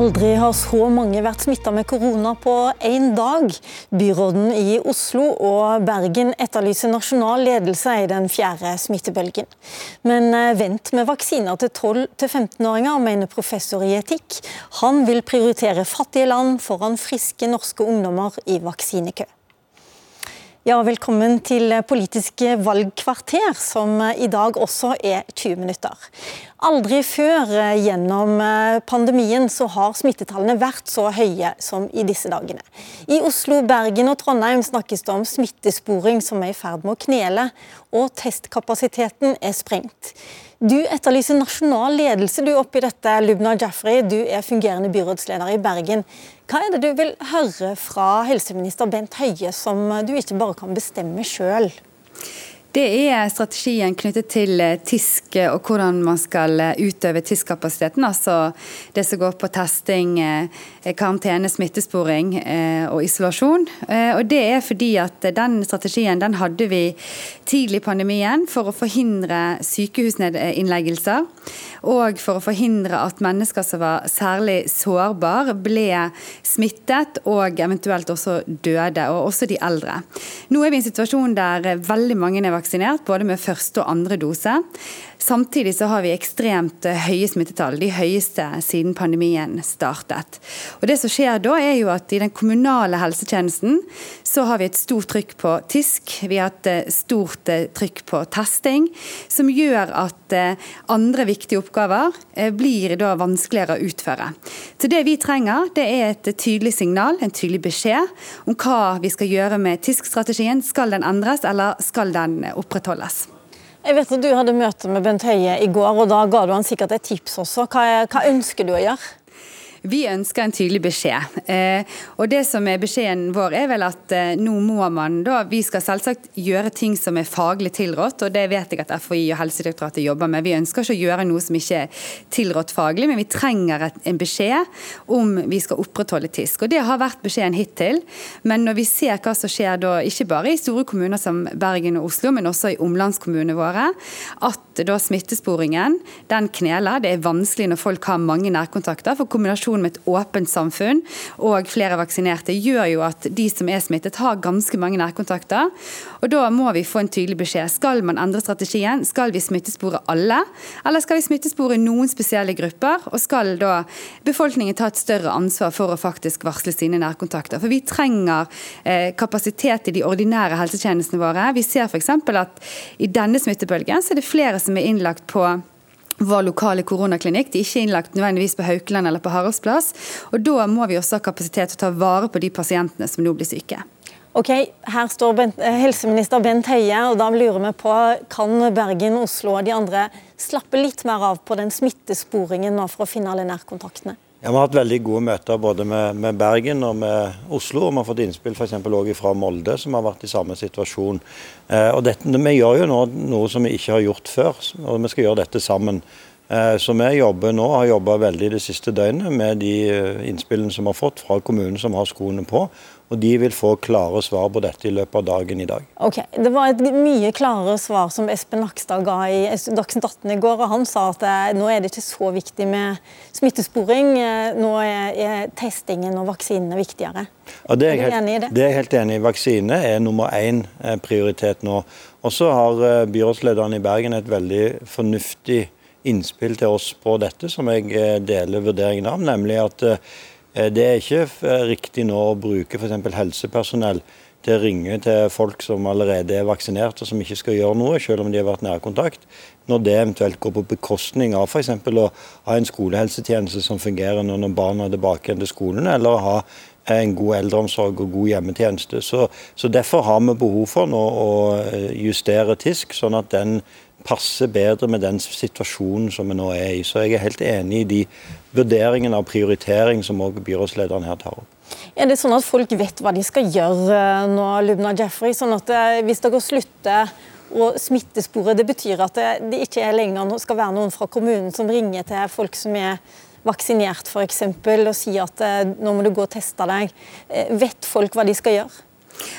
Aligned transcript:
Aldri 0.00 0.30
har 0.40 0.54
så 0.56 0.86
mange 0.88 1.20
vært 1.20 1.42
smitta 1.44 1.68
med 1.76 1.84
korona 1.90 2.30
på 2.40 2.54
én 2.88 3.10
dag. 3.12 3.50
Byråden 3.92 4.46
i 4.56 4.78
Oslo 4.78 5.26
og 5.44 5.84
Bergen 5.84 6.30
etterlyser 6.40 6.88
nasjonal 6.88 7.44
ledelse 7.44 7.98
i 8.00 8.06
den 8.08 8.30
fjerde 8.32 8.72
smittebølgen. 8.80 9.50
Men 10.08 10.30
eh, 10.32 10.54
vent 10.56 10.94
med 10.96 11.04
vaksiner 11.10 11.58
til 11.60 11.68
12-15-åringer, 11.74 12.96
mener 13.04 13.28
professor 13.28 13.84
i 13.84 13.92
etikk. 13.98 14.38
Han 14.80 15.02
vil 15.10 15.20
prioritere 15.20 15.84
fattige 15.84 16.30
land 16.32 16.62
foran 16.64 16.96
friske 16.96 17.50
norske 17.52 17.84
ungdommer 17.84 18.40
i 18.48 18.56
vaksinekø. 18.64 19.28
Ja, 20.68 20.74
velkommen 20.84 21.38
til 21.40 21.72
Politisk 21.88 22.42
valgkvarter, 22.60 23.54
som 23.56 23.94
i 24.12 24.26
dag 24.28 24.58
også 24.60 24.90
er 25.00 25.22
20 25.32 25.56
minutter. 25.56 25.94
Aldri 26.68 26.98
før 27.00 27.48
gjennom 27.80 28.34
pandemien 28.84 29.48
så 29.48 29.70
har 29.72 29.96
smittetallene 29.96 30.58
vært 30.60 30.84
så 30.92 31.06
høye 31.16 31.54
som 31.64 31.86
i 31.96 32.04
disse 32.04 32.28
dagene. 32.28 32.60
I 33.08 33.22
Oslo, 33.24 33.62
Bergen 33.64 34.12
og 34.12 34.18
Trondheim 34.20 34.60
snakkes 34.60 35.06
det 35.08 35.14
om 35.14 35.24
smittesporing 35.24 36.20
som 36.20 36.44
er 36.44 36.52
i 36.52 36.58
ferd 36.60 36.84
med 36.84 36.92
å 36.92 37.02
knele, 37.06 37.48
og 37.96 38.12
testkapasiteten 38.20 39.40
er 39.40 39.56
sprengt. 39.56 40.12
Du 40.60 40.76
etterlyser 40.76 41.38
nasjonal 41.38 41.94
ledelse 41.96 42.42
du 42.44 42.50
oppi 42.52 42.82
dette, 42.84 43.14
Lubna 43.24 43.54
Jafri. 43.56 44.02
Du 44.04 44.18
er 44.20 44.42
fungerende 44.44 44.90
byrådsleder 44.92 45.54
i 45.54 45.60
Bergen. 45.64 46.02
Hva 46.52 46.60
er 46.60 46.74
det 46.74 46.80
du 46.84 46.90
vil 46.98 47.14
høre 47.30 47.70
fra 47.80 48.08
helseminister 48.28 48.90
Bent 48.92 49.16
Høie 49.16 49.54
som 49.56 49.80
du 50.04 50.12
ikke 50.20 50.36
bare 50.36 50.58
kan 50.60 50.76
bestemme 50.76 51.24
sjøl? 51.24 51.70
Det 52.70 52.84
er 53.10 53.26
strategien 53.26 53.96
knyttet 53.98 54.28
til 54.30 54.60
eh, 54.62 54.76
TISK 54.86 55.40
og 55.50 55.66
hvordan 55.66 55.96
man 56.06 56.18
skal 56.22 56.52
eh, 56.62 56.78
utøve 56.78 57.18
TISK-kapasiteten. 57.26 58.04
Altså 58.06 58.52
det 58.94 59.02
som 59.08 59.18
går 59.18 59.34
på 59.40 59.50
testing, 59.50 60.12
eh, 60.22 60.92
karantene, 60.94 61.50
smittesporing 61.50 62.30
og 62.90 63.02
isolasjon. 63.04 63.66
Og 63.90 64.22
Det 64.30 64.40
er 64.54 64.62
fordi 64.64 64.94
at 65.02 65.26
den 65.36 65.58
strategien 65.66 66.22
den 66.22 66.38
hadde 66.40 66.68
vi 66.70 66.94
tidlig 67.44 67.80
i 67.82 67.84
pandemien 67.84 68.46
for 68.48 68.70
å 68.70 68.74
forhindre 68.74 69.58
sykehusinnleggelser. 69.66 71.26
Og 71.90 72.20
for 72.20 72.38
å 72.38 72.44
forhindre 72.44 72.96
at 72.96 73.20
mennesker 73.24 73.64
som 73.66 73.82
var 73.82 74.08
særlig 74.10 74.70
sårbare, 74.72 75.54
ble 75.56 76.10
smittet 76.46 77.20
og 77.28 77.60
eventuelt 77.60 78.10
også 78.12 78.40
døde. 78.46 79.06
Og 79.12 79.30
også 79.30 79.48
de 79.50 79.60
eldre. 79.60 80.00
Nå 80.52 80.64
er 80.64 80.72
vi 80.72 80.80
i 80.80 80.82
en 80.82 80.88
situasjon 80.88 81.36
der 81.36 81.82
veldig 81.84 82.18
mange 82.20 82.40
er 82.40 82.59
vaksinert, 82.60 83.06
både 83.08 83.26
med 83.28 83.40
første 83.40 83.82
og 83.82 83.90
andre 83.94 84.20
dose. 84.20 84.60
Samtidig 85.20 85.74
så 85.76 85.84
har 85.84 86.00
vi 86.02 86.14
ekstremt 86.14 86.86
høye 87.04 87.28
smittetall, 87.28 87.76
de 87.76 87.90
høyeste 87.92 88.46
siden 88.64 88.94
pandemien 88.96 89.58
startet. 89.64 90.38
Og 90.80 90.86
det 90.88 90.96
som 90.96 91.12
skjer 91.12 91.42
da 91.44 91.58
er 91.60 91.74
jo 91.76 91.90
at 91.92 92.12
I 92.16 92.22
den 92.22 92.32
kommunale 92.32 92.96
helsetjenesten 93.02 93.82
så 94.24 94.46
har 94.48 94.62
vi 94.62 94.70
et 94.70 94.78
stort 94.80 95.10
trykk 95.12 95.34
på 95.40 95.52
TISK, 95.68 96.14
vi 96.30 96.38
har 96.40 96.54
et 96.54 96.70
eh, 96.72 96.92
stort 96.94 97.50
eh, 97.52 97.66
trykk 97.76 98.00
på 98.08 98.22
testing, 98.32 98.86
som 99.28 99.50
gjør 99.52 99.92
at 100.06 100.36
eh, 100.36 100.70
andre 100.88 101.26
viktige 101.28 101.60
oppgaver 101.60 102.16
blir 102.56 102.96
da 103.00 103.12
vanskeligere 103.20 103.76
å 103.76 103.90
utføre. 103.90 104.30
Så 104.80 104.88
Det 104.88 105.02
vi 105.04 105.18
trenger, 105.20 105.68
det 105.76 105.84
er 105.84 106.14
et 106.14 106.30
tydelig 106.32 106.72
signal, 106.78 107.20
en 107.20 107.34
tydelig 107.34 107.60
beskjed 107.68 108.08
om 108.48 108.56
hva 108.56 108.96
vi 109.02 109.12
skal 109.12 109.28
gjøre 109.28 109.60
med 109.60 109.84
TISK-strategien. 109.84 110.64
Skal 110.64 110.96
den 110.96 111.04
endres, 111.04 111.44
eller 111.44 111.76
skal 111.84 112.16
den 112.16 112.40
opprettholdes? 112.54 113.26
Jeg 113.80 113.96
vet 113.96 114.10
at 114.12 114.20
Du 114.20 114.28
hadde 114.36 114.52
møte 114.52 114.90
med 114.92 115.04
Bent 115.06 115.24
Høie 115.24 115.54
i 115.64 115.68
går, 115.72 116.02
og 116.02 116.10
da 116.10 116.20
ga 116.28 116.42
du 116.44 116.52
han 116.52 116.66
sikkert 116.66 116.92
et 116.92 117.06
tips 117.06 117.38
også. 117.40 117.64
Hva, 117.72 118.04
hva 118.12 118.24
ønsker 118.28 118.68
du 118.68 118.74
å 118.76 118.80
gjøre? 118.82 119.08
Vi 119.82 120.02
ønsker 120.10 120.44
en 120.44 120.52
tydelig 120.52 120.82
beskjed. 120.84 121.38
Eh, 121.48 121.88
og 122.20 122.28
det 122.28 122.42
som 122.44 122.66
er 122.68 122.80
Beskjeden 122.80 123.30
vår 123.32 123.54
er 123.62 123.68
vel 123.70 123.84
at 123.86 124.12
eh, 124.12 124.34
nå 124.36 124.58
må 124.60 124.84
man 124.92 125.22
da 125.24 125.38
Vi 125.48 125.62
skal 125.64 125.80
selvsagt 125.84 126.28
gjøre 126.36 126.72
ting 126.74 126.96
som 127.00 127.16
er 127.16 127.28
faglig 127.28 127.72
tilrådt, 127.78 128.26
og 128.26 128.34
det 128.34 128.44
vet 128.52 128.74
jeg 128.74 128.82
at 128.84 128.92
FHI 129.00 129.22
og 129.32 129.40
Helsedirektoratet 129.40 130.04
jobber 130.04 130.28
med. 130.28 130.44
Vi 130.44 130.54
ønsker 130.58 130.84
ikke 130.84 130.96
å 130.96 131.00
gjøre 131.00 131.26
noe 131.30 131.44
som 131.44 131.56
ikke 131.56 131.80
er 131.86 132.04
tilrådt 132.34 132.74
faglig, 132.76 133.08
men 133.08 133.20
vi 133.22 133.28
trenger 133.30 133.86
en 133.88 134.20
beskjed 134.20 134.68
om 135.16 135.32
vi 135.48 135.62
skal 135.64 135.80
opprettholde 135.80 136.28
TISK. 136.28 136.66
Og 136.66 136.74
Det 136.74 136.84
har 136.84 137.00
vært 137.00 137.24
beskjeden 137.24 137.56
hittil. 137.56 138.02
Men 138.44 138.68
når 138.68 138.80
vi 138.82 138.86
ser 138.88 139.16
hva 139.24 139.32
som 139.36 139.50
skjer 139.50 139.80
da, 139.80 139.96
ikke 140.04 140.28
bare 140.28 140.52
i 140.52 140.60
store 140.60 140.84
kommuner 140.88 141.20
som 141.20 141.46
Bergen 141.54 141.96
og 142.00 142.10
Oslo, 142.10 142.34
men 142.36 142.50
også 142.50 142.74
i 142.74 142.80
omlandskommunene 142.84 143.56
våre, 143.56 143.90
at 144.44 144.69
da 144.86 144.98
smittesporingen 145.00 145.98
den 146.30 146.48
kneler. 146.48 147.00
Det 147.02 147.14
er 147.14 147.24
vanskelig 147.24 147.70
når 147.72 147.80
folk 147.80 148.04
har 148.10 148.18
mange 148.22 148.50
nærkontakter. 148.50 149.16
for 149.16 149.26
kombinasjon 149.26 149.50
kombinasjon 149.50 149.82
med 149.82 149.96
et 149.96 150.02
åpent 150.06 150.48
samfunn 150.48 151.02
og 151.38 151.68
flere 151.70 151.98
vaksinerte 151.98 152.54
gjør 152.54 152.86
jo 152.90 153.02
at 153.04 153.26
de 153.30 153.48
som 153.50 153.68
er 153.68 153.80
smittet, 153.80 154.16
har 154.20 154.40
ganske 154.40 154.76
mange 154.78 154.98
nærkontakter. 154.98 155.70
Og 156.22 156.30
Da 156.30 156.48
må 156.50 156.70
vi 156.72 156.84
få 156.84 157.00
en 157.00 157.08
tydelig 157.08 157.36
beskjed. 157.36 157.68
Skal 157.70 158.02
man 158.02 158.18
endre 158.18 158.40
strategien? 158.40 159.04
Skal 159.04 159.32
vi 159.32 159.40
smittespore 159.40 160.00
alle, 160.08 160.44
eller 160.86 161.00
skal 161.00 161.18
vi 161.18 161.26
smittespore 161.26 161.76
noen 161.78 162.08
spesielle 162.08 162.54
grupper? 162.54 163.00
Og 163.12 163.20
skal 163.20 163.58
da 163.58 163.84
befolkningen 164.24 164.74
ta 164.74 164.86
et 164.86 164.96
større 164.96 165.32
ansvar 165.32 165.72
for 165.72 165.90
å 165.90 165.98
faktisk 165.98 166.44
varsle 166.44 166.72
sine 166.72 167.00
nærkontakter? 167.00 167.58
For 167.60 167.68
vi 167.68 167.80
trenger 167.82 168.46
eh, 168.84 169.12
kapasitet 169.16 169.88
i 169.88 169.96
de 169.98 170.04
ordinære 170.04 170.58
helsetjenestene 170.60 171.20
våre. 171.20 171.50
Vi 171.54 171.62
ser 171.62 171.88
f.eks. 171.88 172.08
at 172.10 172.62
i 172.98 173.08
denne 173.10 173.40
smittebølgen 173.40 174.02
så 174.02 174.14
er 174.14 174.20
det 174.20 174.28
flere 174.28 174.59
som 174.60 174.78
er 174.78 174.88
innlagt 174.90 175.26
på 175.30 175.44
vår 176.20 176.42
lokale 176.42 176.84
koronaklinikk. 176.84 177.52
De 177.52 177.60
er 177.60 177.64
ikke 177.64 177.84
innlagt 177.86 178.16
nødvendigvis 178.16 178.56
på 178.58 178.66
Haukeland 178.66 179.08
eller 179.08 179.22
på 179.24 179.32
Haraldsplass. 179.32 179.94
Og 180.32 180.44
Da 180.44 180.66
må 180.68 180.86
vi 180.88 180.98
også 181.00 181.16
ha 181.16 181.24
kapasitet 181.24 181.72
til 181.72 181.80
å 181.80 181.84
ta 181.86 181.90
vare 181.90 182.28
på 182.28 182.40
de 182.40 182.50
pasientene 182.50 183.08
som 183.08 183.24
nå 183.24 183.32
blir 183.34 183.48
syke. 183.48 183.82
Ok, 184.32 184.50
Her 184.86 185.08
står 185.08 185.32
Bent, 185.34 185.58
eh, 185.58 185.72
helseminister 185.72 186.40
Bent 186.40 186.66
Høie, 186.66 187.10
og 187.10 187.18
da 187.18 187.30
lurer 187.30 187.58
vi 187.58 187.72
på 187.72 187.94
kan 188.28 188.74
Bergen, 188.74 189.18
Oslo 189.18 189.56
og 189.56 189.64
de 189.64 189.72
andre 189.72 190.08
slappe 190.38 190.78
litt 190.78 191.04
mer 191.04 191.18
av 191.18 191.40
på 191.44 191.56
den 191.56 191.70
smittesporingen 191.70 192.76
nå 192.76 192.88
for 192.88 193.04
å 193.04 193.08
finne 193.08 193.32
alle 193.32 193.44
nærkontaktene? 193.44 194.16
Ja, 194.42 194.48
Vi 194.48 194.56
har 194.56 194.62
hatt 194.64 194.76
veldig 194.78 194.96
gode 195.04 195.20
møter 195.26 195.58
både 195.60 195.84
med, 195.84 196.16
med 196.16 196.38
Bergen 196.40 196.80
og 196.86 196.94
med 196.96 197.50
Oslo. 197.52 197.82
og 197.84 197.90
Vi 197.92 197.98
har 198.00 198.06
fått 198.08 198.22
innspill 198.24 198.54
for 198.56 198.72
også 198.72 199.14
fra 199.18 199.34
Molde, 199.36 199.74
som 199.76 199.92
har 199.92 200.06
vært 200.06 200.24
i 200.24 200.30
samme 200.32 200.56
situasjon. 200.56 201.20
Eh, 201.68 201.90
og 201.92 202.00
dette, 202.06 202.24
Vi 202.24 202.54
gjør 202.56 202.78
jo 202.80 202.86
nå 202.88 203.00
noe 203.28 203.50
som 203.52 203.68
vi 203.68 203.74
ikke 203.76 203.98
har 203.98 204.00
gjort 204.00 204.32
før, 204.32 204.56
og 204.86 205.02
vi 205.02 205.10
skal 205.12 205.24
gjøre 205.24 205.42
dette 205.42 205.60
sammen. 205.60 206.00
Eh, 206.48 206.78
så 206.80 206.96
vi 206.96 207.10
jobber 207.18 207.52
nå, 207.52 207.68
har 207.68 207.90
jobba 207.92 208.16
veldig 208.16 208.50
det 208.56 208.62
siste 208.64 208.90
døgnet 208.96 209.28
med 209.28 209.60
de 209.60 209.74
eh, 209.92 210.24
innspillene 210.32 210.72
som 210.72 210.88
vi 210.88 210.94
har 210.94 211.02
fått 211.02 211.20
fra 211.20 211.36
kommunen 211.44 211.76
som 211.76 211.92
har 211.92 212.08
skoene 212.08 212.46
på, 212.48 212.64
og 213.10 213.18
De 213.18 213.30
vil 213.42 213.50
få 213.50 213.72
klare 213.82 214.20
svar 214.22 214.46
på 214.54 214.60
dette 214.62 214.86
i 214.86 214.92
løpet 214.94 215.16
av 215.18 215.24
dagen 215.26 215.60
i 215.60 215.66
dag. 215.66 215.86
Ok, 215.98 216.20
Det 216.30 216.50
var 216.54 216.70
et 216.70 216.82
mye 216.94 217.32
klarere 217.34 217.76
svar 217.78 218.12
som 218.14 218.28
Espen 218.30 218.62
Nakstad 218.62 219.02
ga 219.04 219.18
i 219.26 219.40
Dagsnytt 219.50 220.06
18 220.06 220.30
i 220.30 220.38
går. 220.38 220.62
og 220.62 220.70
Han 220.70 220.86
sa 220.86 221.08
at 221.10 221.24
eh, 221.26 221.50
nå 221.58 221.66
er 221.66 221.80
det 221.80 221.90
ikke 221.90 222.06
så 222.06 222.30
viktig 222.30 222.68
med 222.70 223.02
smittesporing, 223.34 224.12
eh, 224.14 224.54
nå 224.54 224.70
er, 224.84 225.50
testingen 225.58 226.14
og 226.20 226.28
vaksinene 226.30 226.78
viktigere. 226.78 227.26
Ja, 227.66 227.74
det 227.74 227.88
er, 227.88 227.96
jeg 227.96 228.04
helt, 228.04 228.18
enig 228.20 228.36
i 228.36 228.40
det? 228.44 228.52
det 228.54 228.62
er 228.62 228.70
jeg 228.70 228.78
helt 228.78 228.96
enig 229.02 229.18
i. 229.18 229.24
Vaksine 229.26 229.82
er 229.90 229.98
nummer 229.98 230.30
én 230.30 230.62
eh, 230.78 230.96
prioritet 231.02 231.66
nå. 231.66 231.82
Og 232.22 232.36
så 232.36 232.54
har 232.54 233.10
byrådslederen 233.10 233.74
i 233.74 233.82
Bergen 233.82 234.14
et 234.14 234.30
veldig 234.30 234.86
fornuftig 234.86 235.64
innspill 236.06 236.54
til 236.56 236.78
oss 236.78 236.92
på 236.94 237.18
dette, 237.20 237.50
som 237.50 237.66
jeg 237.74 237.90
deler 238.24 238.62
vurderingen 238.64 239.08
av, 239.10 239.18
nemlig 239.20 239.58
at 239.60 239.82
det 240.74 240.82
er 240.86 240.98
ikke 240.98 241.22
eh, 241.46 241.62
riktig 241.70 242.04
nå 242.08 242.18
å 242.32 242.38
bruke 242.38 242.78
f.eks. 242.80 243.14
helsepersonell 243.14 244.02
til 244.42 244.56
å 244.56 244.62
ringe 244.62 244.96
til 245.04 245.28
folk 245.30 245.62
som 245.62 245.86
allerede 245.86 246.34
er 246.34 246.48
vaksinert 246.48 247.02
og 247.02 247.08
som 247.08 247.20
ikke 247.22 247.38
skal 247.38 247.58
gjøre 247.58 247.78
noe, 247.78 248.00
selv 248.02 248.24
om 248.24 248.32
de 248.32 248.40
har 248.40 248.48
vært 248.48 248.64
nærkontakt, 248.64 249.26
når 249.70 249.84
det 249.86 249.96
eventuelt 249.96 250.40
går 250.42 250.56
på 250.58 250.66
bekostning 250.74 251.36
av 251.38 251.48
f.eks. 251.48 251.70
å 251.70 252.08
ha 252.48 252.56
en 252.56 252.68
skolehelsetjeneste 252.68 253.62
som 253.64 253.80
fungerer 253.82 254.26
når 254.26 254.56
barna 254.56 254.88
er 254.88 254.96
tilbake 254.96 255.36
til 255.38 255.50
skolen, 255.50 255.88
eller 255.90 256.16
å 256.16 256.24
ha 256.26 256.36
en 256.90 257.14
god 257.14 257.36
eldreomsorg 257.36 258.00
og 258.02 258.14
god 258.14 258.32
hjemmetjeneste. 258.32 259.02
Så, 259.04 259.28
så 259.54 259.68
Derfor 259.68 260.02
har 260.06 260.20
vi 260.24 260.34
behov 260.40 260.66
for 260.72 260.90
nå 260.90 261.00
å 261.00 261.30
eh, 261.60 261.92
justere 262.06 262.56
TISK, 262.58 262.96
sånn 262.96 263.18
at 263.18 263.30
den 263.34 263.60
passer 264.06 264.48
bedre 264.48 264.88
med 264.88 265.02
den 265.04 265.18
situasjonen 265.20 266.08
som 266.14 266.30
vi 266.30 266.36
nå 266.38 266.50
er 266.54 266.78
i. 266.78 266.84
Så 266.86 267.04
jeg 267.04 267.18
er 267.18 267.24
helt 267.24 267.42
enig 267.44 267.82
i 267.82 267.88
de 267.88 268.00
vurderingene 268.56 269.18
av 269.18 269.26
prioritering 269.28 270.02
som 270.06 270.22
også 270.24 270.44
byrådslederen 270.46 271.04
her 271.06 271.18
tar 271.20 271.36
opp. 271.42 271.48
Er 271.94 272.08
det 272.10 272.16
sånn 272.18 272.34
at 272.34 272.46
folk 272.46 272.72
vet 272.80 273.02
hva 273.04 273.12
de 273.14 273.22
skal 273.26 273.50
gjøre 273.52 273.94
eh, 273.94 274.30
nå, 274.32 274.46
Lubna 274.66 274.94
Jeffrey? 274.96 275.36
Sånn 275.36 275.54
at 275.54 275.70
eh, 275.70 276.00
hvis 276.06 276.22
dere 276.24 276.40
slutter 276.42 277.12
å 277.50 277.72
smittesporet. 277.80 278.56
det 278.58 278.66
betyr 278.68 279.00
at 279.02 279.16
det, 279.18 279.30
det 279.52 279.64
ikke 279.66 279.82
er 279.86 279.96
lenger 279.96 280.38
skal 280.42 280.58
være 280.60 280.76
noen 280.76 280.94
fra 280.94 281.08
kommunen 281.10 281.50
som 281.54 281.70
ringer 281.70 282.06
til 282.06 282.30
folk 282.32 282.58
som 282.58 282.76
er 282.78 283.00
vaksinert 283.46 284.10
f.eks. 284.10 284.42
og 284.44 284.94
sier 284.96 285.24
at 285.24 285.42
eh, 285.44 285.64
nå 285.80 285.96
må 285.96 286.04
du 286.04 286.12
gå 286.12 286.26
og 286.26 286.32
teste 286.32 286.66
deg. 286.68 286.92
Vet 287.60 287.88
folk 287.88 288.16
hva 288.16 288.26
de 288.28 288.36
skal 288.36 288.60
gjøre? 288.60 288.86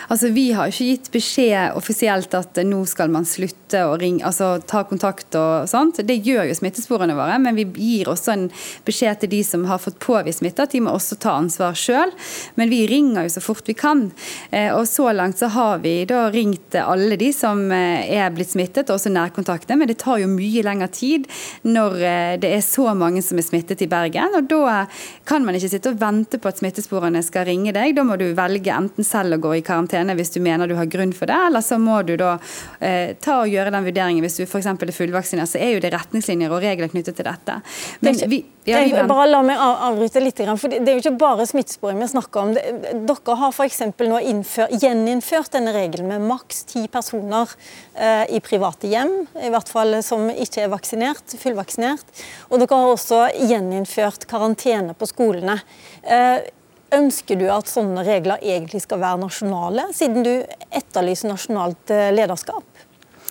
Altså, 0.09 0.29
Vi 0.33 0.51
har 0.55 0.69
ikke 0.69 0.87
gitt 0.89 1.09
beskjed 1.13 1.77
offisielt 1.77 2.33
at 2.37 2.59
nå 2.67 2.83
skal 2.89 3.11
man 3.13 3.25
slutte 3.27 3.60
slutte 3.71 3.85
og 3.87 4.01
ring, 4.01 4.21
altså 4.23 4.59
ta 4.67 4.83
kontakt 4.83 5.35
og 5.35 5.67
sånt. 5.69 6.01
Det 6.03 6.19
gjør 6.25 6.49
jo 6.49 6.55
smittesporene 6.55 7.15
våre, 7.15 7.37
men 7.39 7.55
vi 7.55 7.65
gir 7.65 8.09
også 8.09 8.33
en 8.33 8.49
beskjed 8.85 9.21
til 9.21 9.31
de 9.31 9.43
som 9.43 9.65
har 9.65 9.79
fått 9.79 9.99
påvist 9.99 10.41
smitte, 10.41 10.63
at 10.63 10.71
de 10.71 10.81
må 10.81 10.91
også 10.91 11.17
ta 11.19 11.37
ansvar 11.37 11.75
sjøl. 11.75 12.11
Men 12.55 12.69
vi 12.69 12.85
ringer 12.87 13.25
jo 13.25 13.33
så 13.35 13.41
fort 13.41 13.67
vi 13.67 13.73
kan. 13.73 14.11
Eh, 14.51 14.71
og 14.73 14.87
så 14.87 15.11
langt 15.11 15.39
så 15.39 15.47
har 15.51 15.81
vi 15.83 16.05
da 16.05 16.29
ringt 16.31 16.75
alle 16.75 17.17
de 17.17 17.31
som 17.33 17.71
eh, 17.71 18.09
er 18.11 18.31
blitt 18.31 18.51
smittet, 18.51 18.89
og 18.89 18.97
også 18.97 19.11
nærkontakter. 19.11 19.77
Men 19.77 19.91
det 19.91 19.99
tar 20.01 20.21
jo 20.21 20.29
mye 20.31 20.63
lengre 20.65 20.89
tid 20.91 21.29
når 21.63 21.97
det 22.41 22.51
er 22.55 22.63
så 22.65 22.91
mange 22.97 23.21
som 23.23 23.39
er 23.39 23.45
smittet 23.45 23.83
i 23.83 23.89
Bergen. 23.91 24.35
Og 24.37 24.49
da 24.49 24.85
kan 25.27 25.45
man 25.45 25.55
ikke 25.57 25.71
sitte 25.71 25.93
og 25.93 26.01
vente 26.01 26.39
på 26.41 26.49
at 26.49 26.59
smittesporene 26.59 27.21
skal 27.25 27.47
ringe 27.47 27.73
deg. 27.75 27.95
Da 27.95 28.05
må 28.07 28.17
du 28.19 28.31
velge 28.37 28.73
enten 28.73 29.07
selv 29.07 29.37
å 29.37 29.41
gå 29.41 29.55
i 29.59 29.65
karantene 29.65 30.15
hvis 30.17 30.33
du 30.35 30.41
mener 30.43 30.69
du 30.69 30.75
har 30.79 30.89
grunn 30.91 31.13
for 31.15 31.29
det, 31.29 31.37
eller 31.47 31.63
så 31.65 31.77
må 31.81 32.01
du 32.07 32.15
da 32.19 32.33
eh, 32.79 33.13
ta 33.21 33.41
og 33.43 33.51
gjøre 33.51 33.60
den 33.69 33.85
vurderingen 33.85 34.25
hvis 34.25 34.39
du 34.39 34.43
f.eks. 34.45 34.67
er 34.71 34.93
fullvaksinert. 34.95 35.51
Så 35.51 35.59
er 35.61 35.75
jo 35.75 35.81
det 35.83 35.91
retningslinjer 35.93 36.51
og 36.51 36.63
regler 36.63 36.89
knyttet 36.91 37.19
til 37.19 37.27
dette. 37.27 37.57
Men 38.01 38.17
vi, 38.31 38.41
ja, 38.67 38.81
vi 38.87 39.03
bare 39.09 39.27
la 39.29 39.41
meg 39.45 39.61
avbryte 39.61 40.23
litt, 40.23 40.41
for 40.57 40.71
Det 40.71 40.81
er 40.81 40.97
jo 40.97 41.03
ikke 41.03 41.19
bare 41.21 41.47
smittesporing 41.49 41.99
vi 42.01 42.09
snakker 42.11 42.41
om. 42.43 42.53
Dere 42.55 43.35
har 43.41 43.53
f.eks. 43.53 43.81
nå 43.99 44.21
innfør, 44.33 44.71
gjeninnført 44.81 45.53
denne 45.57 45.75
regelen 45.75 46.09
med 46.11 46.25
maks 46.29 46.63
ti 46.71 46.87
personer 46.91 47.51
eh, 47.95 48.25
i 48.33 48.41
private 48.43 48.89
hjem, 48.89 49.13
i 49.43 49.51
hvert 49.53 49.69
fall 49.69 49.99
som 50.05 50.29
ikke 50.31 50.65
er 50.65 50.73
vaksinert, 50.73 51.37
fullvaksinert. 51.41 52.23
Og 52.49 52.63
dere 52.63 52.81
har 52.81 52.95
også 52.95 53.27
gjeninnført 53.51 54.25
karantene 54.31 54.97
på 54.97 55.09
skolene. 55.09 55.59
Eh, 56.01 56.41
Ønsker 56.91 57.37
du 57.39 57.45
at 57.47 57.69
sånne 57.71 58.03
regler 58.03 58.41
egentlig 58.43 58.81
skal 58.83 58.99
være 58.99 59.21
nasjonale, 59.21 59.85
siden 59.95 60.25
du 60.27 60.33
etterlyser 60.75 61.31
nasjonalt 61.31 61.93
eh, 61.95 62.09
lederskap? 62.11 62.65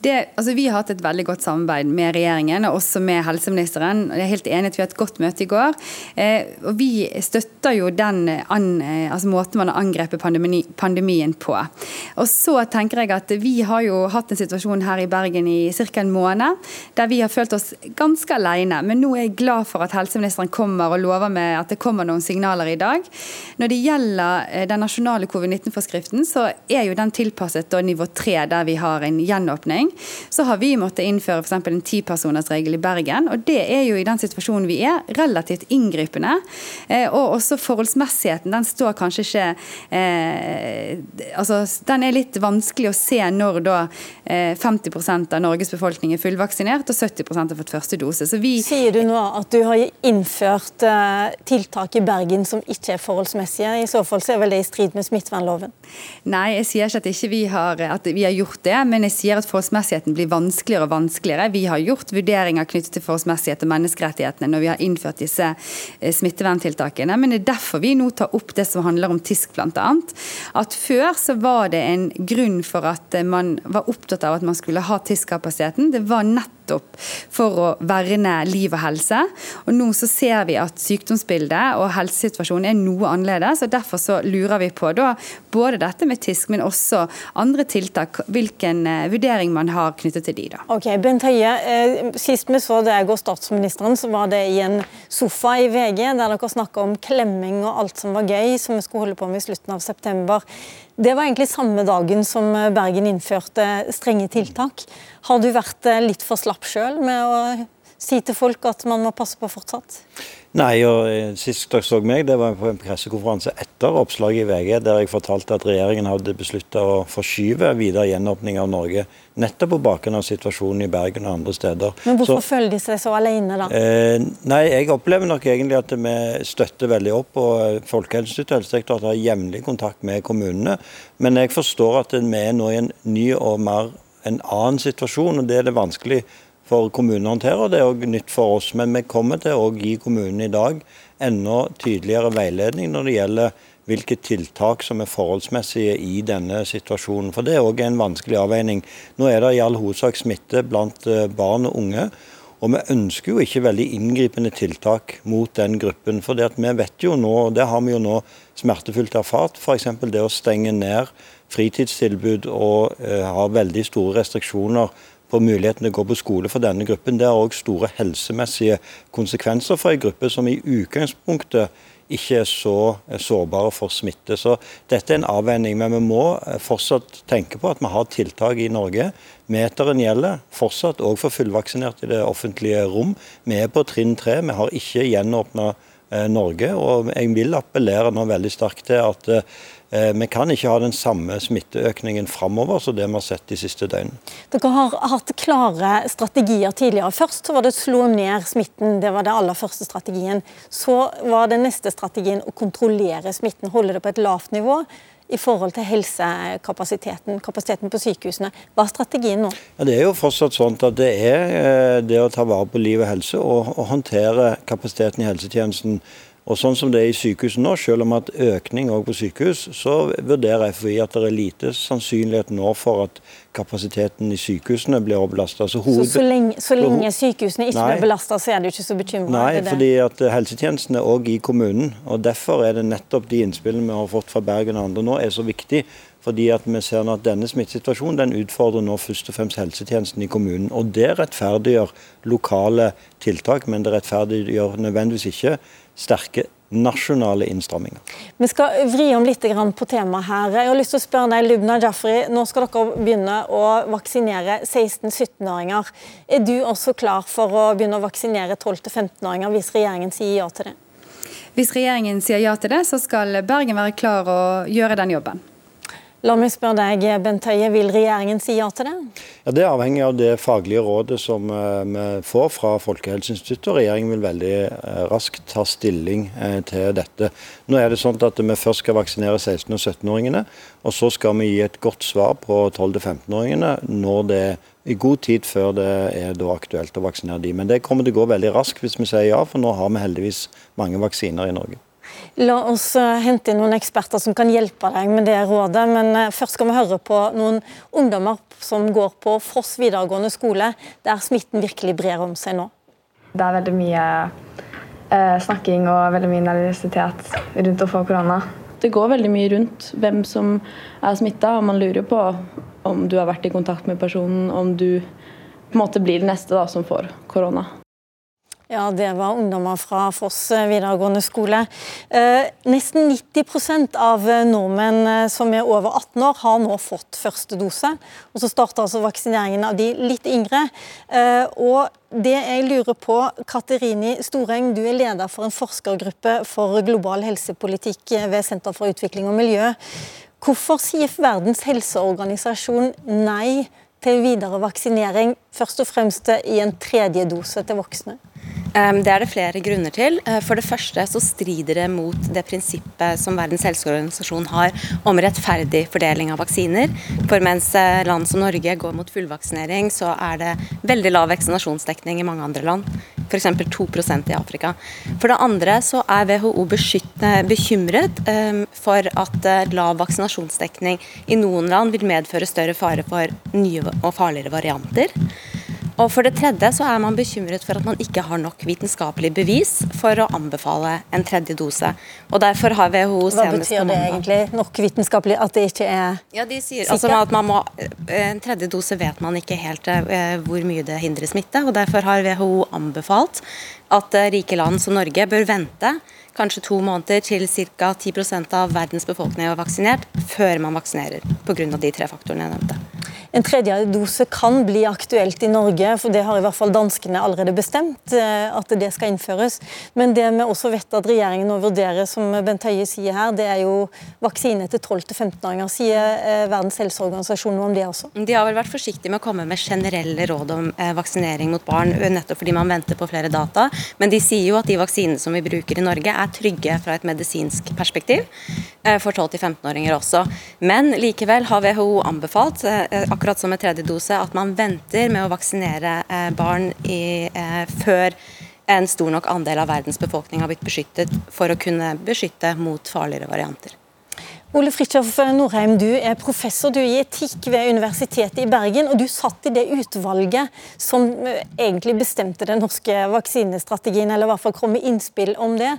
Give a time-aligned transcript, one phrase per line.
[0.00, 4.06] Det, altså vi har hatt et veldig godt samarbeid med regjeringen og også med helseministeren.
[4.16, 5.76] Jeg er helt enig at Vi har et godt møte i går.
[6.16, 11.34] Eh, og Vi støtter jo den an, eh, altså måten man har angrepet pandemi, pandemien
[11.34, 11.52] på.
[12.16, 15.70] Og så tenker jeg at Vi har jo hatt en situasjon her i Bergen i
[15.70, 16.00] ca.
[16.00, 16.56] en måned
[16.96, 18.80] der vi har følt oss ganske alene.
[18.82, 22.08] Men nå er jeg glad for at helseministeren kommer og lover med at det kommer
[22.08, 23.04] noen signaler i dag.
[23.58, 28.64] Når det gjelder eh, den nasjonale covid-19-forskriften, så er jo den tilpasset nivå 3, der
[28.64, 29.89] vi har en gjenåpning
[30.30, 31.56] så har vi måttet innføre f.eks.
[31.58, 33.28] en tipersonersregel i Bergen.
[33.32, 36.36] og Det er jo i den situasjonen vi er, relativt inngripende.
[36.88, 39.46] Eh, og også forholdsmessigheten, den står kanskje ikke
[39.96, 40.98] eh,
[41.38, 43.76] altså Den er litt vanskelig å se når da
[44.24, 48.28] eh, 50% av Norges befolkning er fullvaksinert og 70% har fått første dose.
[48.28, 52.96] Så vi, Sier du nå at du har innført eh, tiltak i Bergen som ikke
[52.96, 53.76] er forholdsmessige?
[53.82, 55.74] I så fall så er vel det i strid med smittevernloven?
[56.30, 59.16] Nei, jeg sier ikke at, ikke vi, har, at vi har gjort det, men jeg
[59.16, 61.48] sier at forholdsmessig forholdsmessigheten blir vanskeligere og vanskeligere.
[61.52, 66.12] Vi har gjort vurderinger knyttet til forholdsmessighet og menneskerettighetene når vi har innført disse eh,
[66.12, 67.16] smitteverntiltakene.
[67.16, 69.88] Men det er derfor vi nå tar opp det som handler om TISK bl.a.
[70.60, 74.58] At før så var det en grunn for at man var opptatt av at man
[74.58, 75.92] skulle ha TISK-kapasiteten.
[75.94, 76.98] Det var nettopp nettopp
[77.30, 79.20] for å verne liv og helse.
[79.66, 83.62] Og Nå så ser vi at sykdomsbildet og helsesituasjonen er noe annerledes.
[83.62, 85.14] og Derfor så lurer vi på da,
[85.50, 88.22] både dette med TISK, men også andre tiltak.
[88.30, 90.62] Hvilken eh, vurdering man har knyttet til de da.
[90.70, 94.80] Ok, Bent Høie, eh, Sist vi så deg og statsministeren, så var det i en
[95.08, 98.84] sofa i VG, der dere snakka om klemming og alt som var gøy, som vi
[98.84, 100.44] skulle holde på med i slutten av september.
[101.00, 103.64] Det var egentlig samme dagen som Bergen innførte
[103.96, 104.82] strenge tiltak.
[105.30, 107.38] Har du vært eh, litt for slapp sjøl med å
[108.00, 110.00] si til folk at man må passe på fortsatt?
[110.58, 114.48] Nei, og eh, sist dere så meg, det var på en pressekonferanse etter oppslaget i
[114.48, 119.04] VG, der jeg fortalte at regjeringen hadde beslutta å forskyve videre gjenåpning av Norge.
[119.40, 121.94] Nettopp på bakgrunn av situasjonen i Bergen og andre steder.
[122.08, 123.70] Men hvorfor så, føler de seg så alene, da?
[123.70, 124.18] Eh,
[124.50, 126.18] nei, jeg opplever nok egentlig at vi
[126.50, 127.38] støtter veldig opp.
[127.38, 130.80] og Folkehelseinstituttet og Helsedirektoratet har jevnlig kontakt med kommunene.
[131.22, 133.94] Men jeg forstår at vi er nå i en ny og mer
[134.28, 135.38] en annen situasjon.
[135.40, 136.24] og Det er det vanskelig
[136.70, 138.70] for kommunen å håndtere, og det er òg nytt for oss.
[138.78, 140.80] Men vi kommer til å gi kommunene i dag
[141.20, 147.32] enda tydeligere veiledning når det gjelder hvilke tiltak som er forholdsmessige i denne situasjonen.
[147.34, 148.84] For Det er òg en vanskelig avveining.
[149.18, 152.10] Nå er det i all hovedsak smitte blant eh, barn og unge.
[152.60, 156.20] Og vi ønsker jo ikke veldig inngripende tiltak mot den gruppen.
[156.22, 158.18] For vi vet jo nå, og det har vi jo nå
[158.60, 159.88] smertefullt erfart, f.eks.
[160.12, 161.08] det å stenge ned
[161.50, 164.92] fritidstilbud og eh, ha veldig store restriksjoner
[165.30, 167.18] på muligheten til å gå på skole for denne gruppen.
[167.20, 168.80] Det har òg store helsemessige
[169.14, 171.70] konsekvenser for en gruppe som i utgangspunktet
[172.10, 174.34] ikke er så eh, sårbare for smitte.
[174.38, 174.56] Så
[174.90, 178.58] Dette er en avveining, men vi må eh, fortsatt tenke på at vi har tiltak
[178.58, 179.10] i Norge.
[179.50, 183.14] Meteren gjelder fortsatt òg for fullvaksinerte i det offentlige rom.
[183.46, 184.40] Vi er på trinn tre.
[184.42, 185.72] Vi har ikke gjenåpna
[186.26, 186.72] Norge.
[186.74, 189.42] og Jeg vil appellere nå veldig sterkt til at Eh,
[189.90, 193.88] vi kan ikke ha den samme smitteøkningen framover som det vi har sett de siste
[193.90, 194.20] døgnene.
[194.54, 197.10] Dere har hatt klare strategier tidligere.
[197.10, 200.44] Først var det å slå ned smitten, det var den aller første strategien.
[200.70, 204.84] Så var den neste strategien å kontrollere smitten, holde det på et lavt nivå
[205.30, 208.50] i forhold til helsekapasiteten, kapasiteten på sykehusene.
[208.74, 209.50] Hva er strategien nå?
[209.78, 212.82] Ja, det er jo fortsatt sånn at det er eh, det å ta vare på
[212.82, 216.00] liv og helse og, og håndtere kapasiteten i helsetjenesten
[216.50, 219.60] og sånn som det er i sykehus nå, Selv om at økning også på sykehus,
[219.76, 223.20] så vurderer FHI at det er lite sannsynlighet nå for at
[223.56, 225.68] kapasiteten i sykehusene blir overbelasta.
[225.70, 226.24] Så, så, så,
[226.58, 229.30] så, lenge, sykehusene ikke nei, blir belasta, så er du ikke så bekymra?
[229.34, 231.94] Nei, fordi at helsetjenesten er òg i kommunen.
[232.06, 235.18] og Derfor er det nettopp de innspillene vi har fått fra Bergen og andre nå,
[235.22, 235.84] er så viktig
[236.24, 240.24] Fordi at vi ser nå at denne smittesituasjonen den utfordrer nå først og fremst helsetjenesten
[240.24, 240.68] i kommunen.
[240.72, 241.92] Og Det rettferdiggjør
[242.28, 242.92] lokale
[243.24, 245.56] tiltak, men det rettferdiggjør nødvendigvis ikke
[245.96, 247.98] sterke nasjonale innstramminger.
[248.36, 250.52] Vi skal vri om litt på temaet her.
[250.54, 254.60] Jeg har lyst til å spørre deg, Lubna Jafri, Nå skal dere begynne å vaksinere
[254.62, 255.90] 16-17-åringer.
[256.28, 260.70] Er du også klar for å begynne å vaksinere 12-15-åringer hvis regjeringen sier ja til
[260.70, 260.76] det?
[261.58, 265.42] Hvis regjeringen sier ja til det, så skal Bergen være klar å gjøre den jobben.
[266.20, 269.22] La meg spørre deg, Bent Høie, Vil regjeringen si ja til det?
[269.46, 273.70] Ja, Det er avhengig av det faglige rådet som eh, vi får fra Folkehelseinstituttet.
[273.78, 277.32] Regjeringen vil veldig eh, raskt ta stilling eh, til dette.
[277.72, 280.44] Nå er det sånn at Vi først skal vaksinere 16- og 17-åringene.
[280.84, 285.24] og Så skal vi gi et godt svar på 12-15-åringene når det er i god
[285.24, 287.56] tid før det er aktuelt å vaksinere de.
[287.56, 289.88] Men det kommer til å gå veldig raskt hvis vi sier ja, for nå har
[289.88, 291.80] vi heldigvis mange vaksiner i Norge.
[292.40, 295.86] La oss eh, hente inn noen eksperter som kan hjelpe deg med det rådet.
[295.90, 297.60] Men eh, først skal vi høre på noen
[297.96, 300.72] ungdommer som går på Foss videregående skole,
[301.06, 302.70] der smitten virkelig brer om seg nå.
[303.32, 304.06] Det er veldig mye
[305.10, 308.40] eh, snakking og veldig mye nervøsitet rundt å få korona.
[308.80, 310.56] Det går veldig mye rundt hvem som
[311.04, 312.20] er smitta, og man lurer på
[312.88, 315.02] om du har vært i kontakt med personen, om du
[315.70, 317.66] på en måte blir den neste da, som får korona.
[318.72, 321.64] Ja, Det var ungdommer fra Foss videregående skole.
[322.08, 327.58] Eh, nesten 90 av nordmenn eh, som er over 18 år, har nå fått første
[327.58, 327.90] dose.
[328.30, 330.62] Og Så starter altså vaksineringen av de litt yngre.
[331.08, 336.78] Eh, og det jeg lurer på, Katerini Storeng, du er leder for en forskergruppe for
[336.86, 339.74] global helsepolitikk ved Senter for utvikling og miljø.
[340.38, 342.94] Hvorfor sier Verdens helseorganisasjon
[343.26, 343.66] nei
[343.98, 348.20] til videre vaksinering, først og fremst i en tredje dose til voksne?
[348.70, 350.20] Det er det flere grunner til.
[350.30, 354.70] Eh, for det første så strider det mot det prinsippet som Verdens helseorganisasjon har
[355.08, 356.92] om rettferdig fordeling av vaksiner.
[357.26, 360.52] For mens eh, land som Norge går mot fullvaksinering, så er det
[360.86, 362.86] veldig lav vaksinasjonsdekning i mange andre land.
[363.26, 363.46] F.eks.
[363.74, 364.72] 2% i Afrika.
[365.18, 368.22] For det andre så er WHO bekymret
[368.74, 374.12] for at eh, lav vaksinasjonsdekning i noen land vil medføre større fare for nye og
[374.14, 375.18] farligere varianter.
[376.00, 379.30] Og For det tredje så er man bekymret for at man ikke har nok vitenskapelig
[379.36, 381.90] bevis for å anbefale en tredje dose.
[382.30, 384.38] Og derfor har WHO Hva betyr det egentlig?
[384.56, 385.36] Nok vitenskapelig?
[385.44, 387.58] At det ikke er Ja, De sier altså at man må,
[388.08, 391.66] En tredje dose vet man ikke helt eh, hvor mye det hindrer smitte.
[391.66, 393.42] og Derfor har WHO anbefalt
[393.92, 395.92] at eh, rike land som Norge bør vente
[396.36, 397.92] kanskje to måneder til ca.
[397.94, 401.24] 10 av verdens befolkning er vaksinert, før man vaksinerer.
[401.46, 401.76] Pga.
[401.76, 402.80] de tre faktorene jeg nevnte.
[403.32, 407.20] En tredje dose kan bli aktuelt i Norge, for det har i hvert fall danskene
[407.22, 409.60] allerede bestemt eh, at det skal innføres.
[409.94, 413.46] Men det vi også vet at regjeringen nå vurderer, som Bent Høie sier her, det
[413.46, 413.86] er jo
[414.24, 415.70] vaksine til 12-15-åringer.
[415.70, 418.10] Sier eh, Verdens helseorganisasjon noe om det også?
[418.18, 421.64] De har vel vært forsiktige med å komme med generelle råd om eh, vaksinering mot
[421.66, 423.68] barn, nettopp fordi man venter på flere data.
[424.02, 426.96] Men de sier jo at de vaksinene som vi bruker i Norge er trygge fra
[426.96, 428.26] et medisinsk perspektiv
[429.02, 430.22] for 12-15-åringer også.
[430.64, 435.32] Men likevel har WHO anbefalt akkurat som med tredje dose, at man venter med å
[435.32, 438.14] vaksinere eh, barn i, eh, før
[438.70, 442.88] en stor nok andel av verdens befolkning har blitt beskyttet for å kunne beskytte mot
[442.88, 443.74] farligere varianter.
[444.50, 448.88] Ole Fridtjof Norheim, du er professor du i etikk ved Universitetet i Bergen.
[448.90, 454.32] og Du satt i det utvalget som eh, egentlig bestemte den norske vaksinestrategien, eller i
[454.32, 455.70] hvert fall kom med innspill om det.